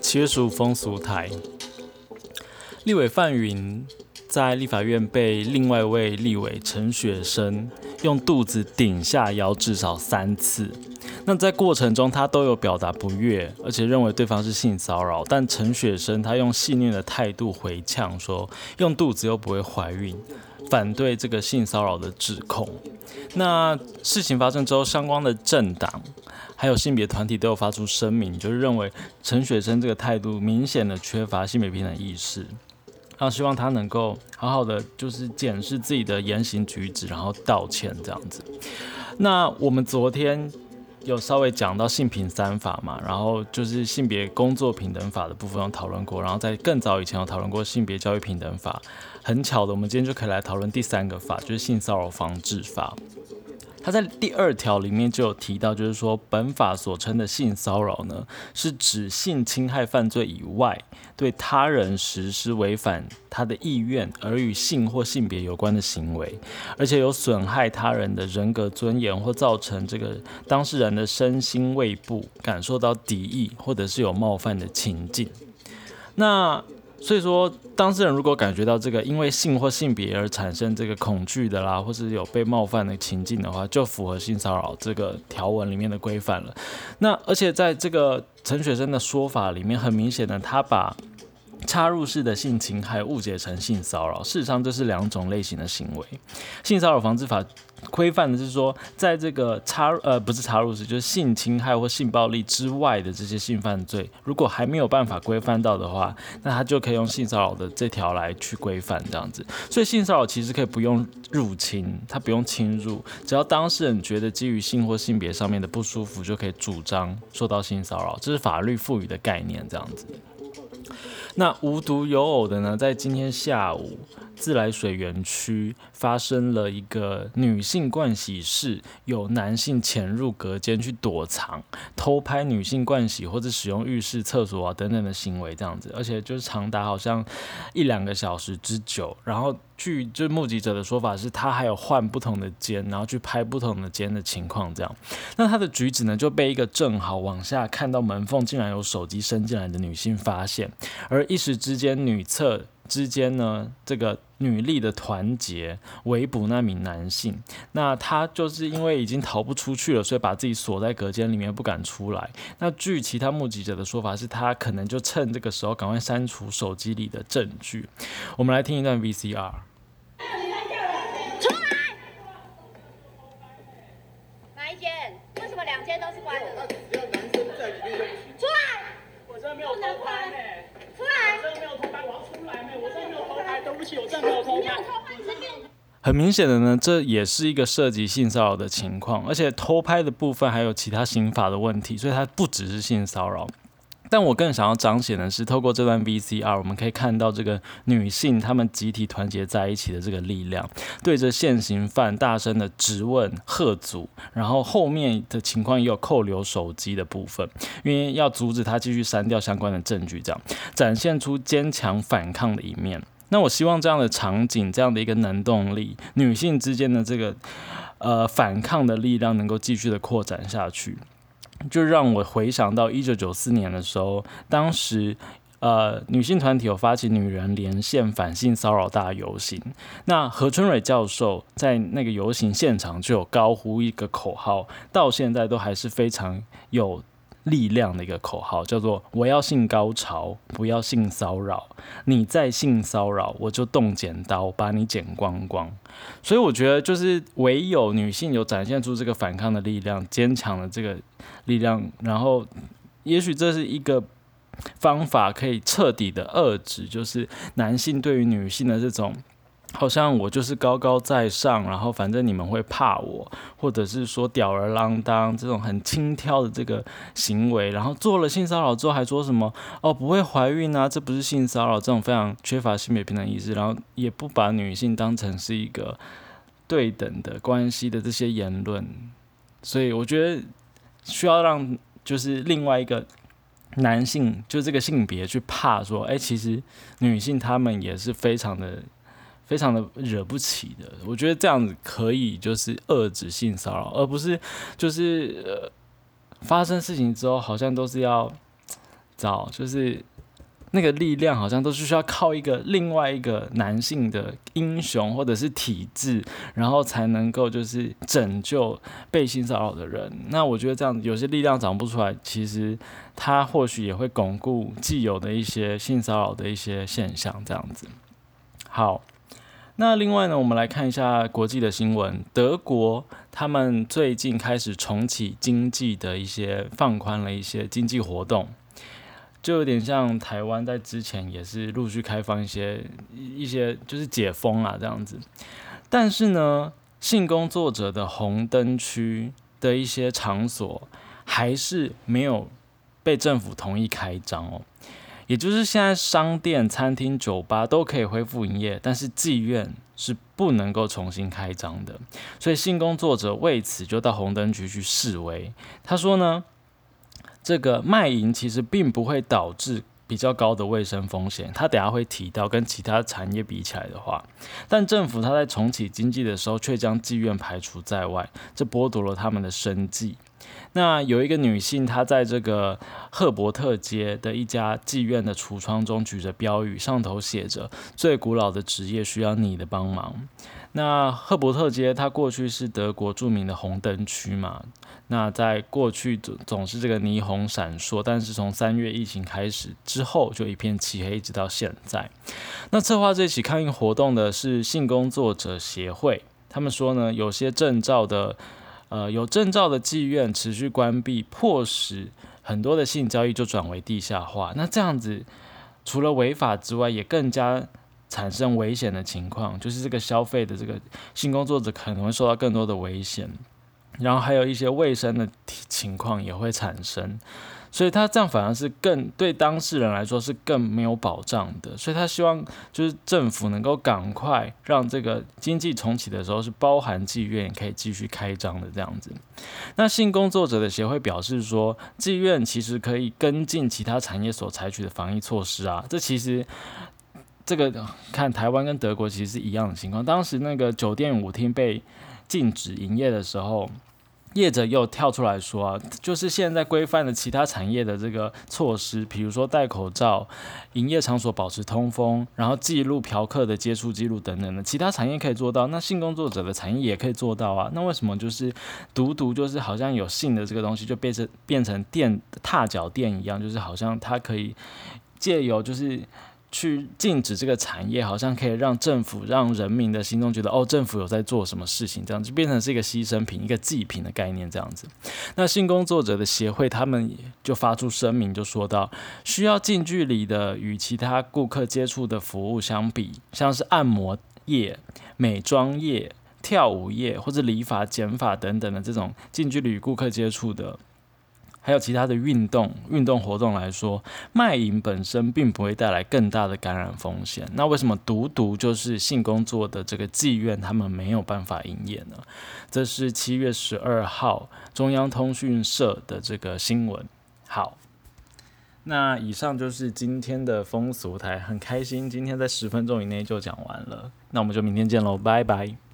[0.00, 1.30] 七月十五风俗台，
[2.84, 3.86] 立委范云
[4.28, 7.70] 在立法院被另外一位立委陈雪生
[8.02, 10.70] 用肚子顶下腰至少三次。
[11.24, 15.24] 那在过程中，他都有表达不悦，而且认为对方是性骚扰。
[15.24, 20.14] 但陈雪生他用戏谑的态度回呛说：“用肚子又不会怀孕。”
[20.72, 22.66] 反对这个性骚扰的指控。
[23.34, 26.02] 那事情发生之后，相关的政党
[26.56, 28.90] 还有性别团体都有发出声明，就是认为
[29.22, 32.40] 陈雪生这个态度明显的缺乏性别平等意识，
[33.18, 38.42] 然后希望他能够好好的就是检视自己的言行举止，然后道歉这样子。
[39.18, 40.50] 那我们昨天
[41.04, 48.80] 有稍微讲到性平三法嘛，然后就是性别工作平等法的部分有讨论过，然后在更早以前有讨论过性别教育平等法。
[49.22, 52.96] 很巧的，我们今天就可以来讨论第三个法，就是性骚扰防治法。
[53.82, 60.78] 他在第二条里面就有提到，就是说本法所称的性骚扰呢，是指性侵害犯罪以外，
[61.16, 66.38] 对他人实施违反他的意愿而与性或性别有关的行为，
[66.78, 70.16] 而且有损害他人的人格尊严或造成这个
[70.46, 75.28] 当事人的身心胃部感受到敌意或者是有冒犯的情境。
[76.14, 76.62] 那
[77.02, 86.54] 所以说，当事人如果感觉到这个因为性或性别而产生这个恐惧的啦，或是有被冒犯的情境的话，就符合性骚扰这个条文里面的规范了。
[86.98, 90.96] 那而且在这个陈雪生的说法里面，很明显的，他把
[91.66, 96.06] 插入式的性侵害误解成性骚扰，事实上这是两种类型的行为。
[96.62, 97.44] 性骚扰防治法。
[97.90, 109.44] 规范的是说，在这个插呃不是插入式，就是性侵害或性暴力之外的这些性犯罪，如果还没有办法规范到的话，那他就可以用性骚扰的这条来去规范这样子。
[109.68, 120.06] 所以性骚扰其实可以不用入侵，他不用侵入，只要当事人觉得基于性或性别上面的不舒服，就可以主张受到性骚扰，这是法律赋予的概念这样子。
[121.34, 123.98] 那无独有偶的呢，在今天下午。
[124.34, 131.62] 自来水园区发生了一个女性盥洗室有男性潜入隔间去躲藏、
[131.94, 137.24] 偷拍女性盥洗或者使用浴室、厕所啊等等的行为，这样子，而且就是长达好像
[137.72, 139.16] 一两个小时之久。
[139.22, 144.96] 然后据就目击者的说法是，他还有换不同的间，然后去拍不同的间的情况，这样。
[145.36, 150.70] 那他的举止呢，就被一个正好往下看到门缝竟然有手机伸进来的女性发现，
[151.08, 152.66] 而一时之间女厕。
[152.88, 162.28] 之间呢，这个女力的团结围捕那名男性，那他就是因为已经逃不出去了，所以把自己锁在隔间里面不敢出来。
[162.58, 167.88] 那据其他目击者的说法，是他可能就趁这个时候赶快删除手机里的证据。
[168.36, 169.52] 我们来听一段 VCR。
[171.40, 171.96] 出来！
[174.54, 174.90] 哪一间？
[175.40, 176.66] 为什么两间都是关的？
[176.90, 177.98] 只要男生在里面
[178.38, 178.94] 就出来！
[179.28, 180.30] 我真的没有偷拍
[180.96, 181.36] 出来！
[181.36, 182.50] 我真的没有偷拍，我要出来
[182.80, 184.72] 我真的没有偷拍，对不起，我这没有偷拍。
[186.04, 193.46] 很明显的呢，这也是一个涉及性骚扰的情况，而且偷拍的部分还有其他刑法的问题，所以它不只是性骚扰。
[194.12, 200.68] 但我更想要彰显的是，透过这段 VCR，我们可以看到这个女性她们集体团结在一起的这个力量，
[201.02, 207.48] 对着现行犯大声的质问、喝阻，然后后面的情况也有扣留手机的部分，
[207.84, 210.38] 因为要阻止他继续删掉相关的证据，这样
[210.74, 213.02] 展现出坚强反抗的一面。
[213.30, 217.34] 那我希望这样的场景，这样的一个能动力，女性之间的这个
[217.96, 220.98] 呃反抗的力量，能够继续的扩展下去。
[221.70, 225.16] 就让我回想到一九九四年的时候，当时
[225.60, 229.60] 呃女性团体有发起女人连线反性骚扰大游行，
[230.06, 237.02] 那何春蕊教授在那个游行现场就有高呼一个口号，到现在都还是非常有。
[237.44, 241.68] 力量的一个口号叫做“我要性高潮，不要性骚扰。
[242.04, 245.70] 你再性骚扰，我就动剪刀把你剪光光。”
[246.22, 250.96] 所以我觉得，就是唯有女性有展现出这个反抗的力量、坚强的这个
[251.46, 252.46] 力量，然后
[253.02, 254.02] 也许这是一个
[254.78, 259.14] 方法，可以彻底的遏制，就是男性对于女性的这种。
[259.74, 266.84] 好像我就是高高在上，然后反正你们会怕我，或者是说吊儿郎当这种很轻佻的这个
[267.14, 275.98] 行为，然后做了性骚扰之后还说什么哦不会怀孕啊，这不是性骚扰，这种非常缺乏性别平等意识，然后也不把女性当成是一个
[276.68, 278.86] 对等的关系的这些言论，
[279.62, 280.42] 所以我觉得
[281.02, 283.06] 需要让就是另外一个
[283.76, 286.62] 男性，就这个性别去怕说，哎，其实
[286.98, 288.82] 女性她们也是非常的。
[289.52, 290.90] 非常的惹不起的。
[291.06, 294.40] 我觉得这样子可以就是遏制性骚扰，而不是
[294.78, 295.70] 就是呃
[296.40, 298.32] 发生事情之后好像都是要
[299.18, 300.02] 找就是。
[300.74, 306.24] 那个力量好像都是需要靠一个另外一个男性的英雄或者是体质，
[306.54, 310.10] 然后才能够就是拯救被性骚扰的人。
[310.30, 312.78] 那我觉得这样有些力量长不出来，其实
[313.14, 317.42] 他或许也会巩固既有的一些性骚扰的一些现象。
[317.44, 317.86] 这样子。
[318.70, 319.02] 好，
[319.76, 322.22] 那另外呢，我们来看一下国际的新闻。
[322.32, 328.48] 德国他们最近开始重启经济的一些放宽了一些经济活动。
[329.42, 335.18] 就有点像台湾在之前也是陆续开放一些一些就是解封啊这样子，
[335.88, 340.86] 但是呢，性工作者的红灯区的一些场所
[341.24, 342.46] 还是没有
[343.02, 344.62] 被政府同意开张哦。
[345.26, 351.98] 也就是现在商店、餐厅、酒吧都可以恢复营业，但是妓院是不能够重新开张的。
[352.38, 355.52] 所以性工作者为此就到红灯区去示威。
[355.82, 356.44] 他说呢。
[357.44, 364.24] 这个卖淫其实并不会导致比较高的卫生风险，他等下会提到跟其他产业比起来的话，
[364.68, 370.16] 但政府他在重启经济的时候却将妓院排除在外，这剥夺了他们的生计。
[370.74, 372.78] 那有一个女性，她在这个
[373.10, 380.14] 赫伯特街的一家妓院的橱窗中举着标语，上头写着“最古老的职业需要你的帮忙”。
[380.74, 384.62] 那赫伯特街它过去是德国著名的红灯区嘛？
[385.08, 392.10] 那在过去总总是这个霓虹闪烁，但是从三月疫情开始之后，就一片漆黑，一直到现在。
[392.70, 398.34] 那策划这起抗议活动的是性工作者协会，他们说呢，有些证照的，
[398.92, 402.12] 呃，有证照的妓院持续关闭，迫使
[402.42, 404.52] 很多的性交易就转为地下化。
[404.54, 405.24] 那这样子，
[405.82, 407.66] 除了违法之外，也更加
[408.10, 410.78] 产生危险的情况，就是这个消费的这个
[411.14, 413.30] 性工作者可能会受到更多的危险。
[413.98, 417.18] 然后还有一些卫生的情况也会产生，
[417.72, 421.74] 所以他这样反而是更对当事人来说是更没有保障的。
[421.76, 429.10] 所以他希望就是政府能够赶快让这个经济重启的时候是包含妓院可以继续开张的这样子。
[429.76, 435.82] 那性工作者的协会表示说，妓院其实可以跟进其他产业所采取的防疫措施啊。
[435.88, 436.46] 这其实
[437.46, 437.72] 这个
[438.12, 440.04] 看台湾跟德国其实是一样的情况。
[440.04, 441.82] 当时那个酒店舞厅被
[442.28, 443.68] 禁止营业的时候，
[444.34, 450.26] 业者又跳出来说啊，就是现在规范的其他产业的这个措施，比如说戴口罩、
[450.74, 457.70] 营业场所保持通风，然后记录嫖客的接触记录等等的，其他产业可以做到，那性工作者的产业也可以做到啊。
[457.74, 458.52] 那为什么就是
[458.94, 464.54] 独独就是好像有性的这个东西就变成变成电踏脚垫一样，就是好像它可以
[465.18, 466.02] 借由就是。
[466.52, 474.86] 去禁止这个产业，好像可以让政府、让人民的心中觉得，哦，政府有在做什么事情，这样就变成是一个牺牲品、一个祭品的概念，这样子。
[475.34, 477.10] 那性工作者的协会他们
[477.42, 478.90] 就发出声明，就说到，
[479.24, 484.78] 需要近距离的与其他顾客接触的服务相比，像是按摩业、
[485.16, 486.12] 美妆业、
[486.42, 490.78] 跳舞业或者理发、剪发等等的这种近距离顾客接触的。
[491.62, 497.48] 还有其他的运动运动活动来说，卖淫本身并不会带来更大的感染风险。
[497.54, 502.16] 那为什么独独就是性工作的这个妓院他们没有办法营业呢？
[502.70, 507.06] 这是七月十二号中央通讯社的这个新闻。
[507.46, 507.76] 好，
[508.84, 514.10] 那以上就是今天的风俗台，很开心今天在十分钟以内就讲完了。
[514.30, 515.91] 那我们就明天见喽，拜拜。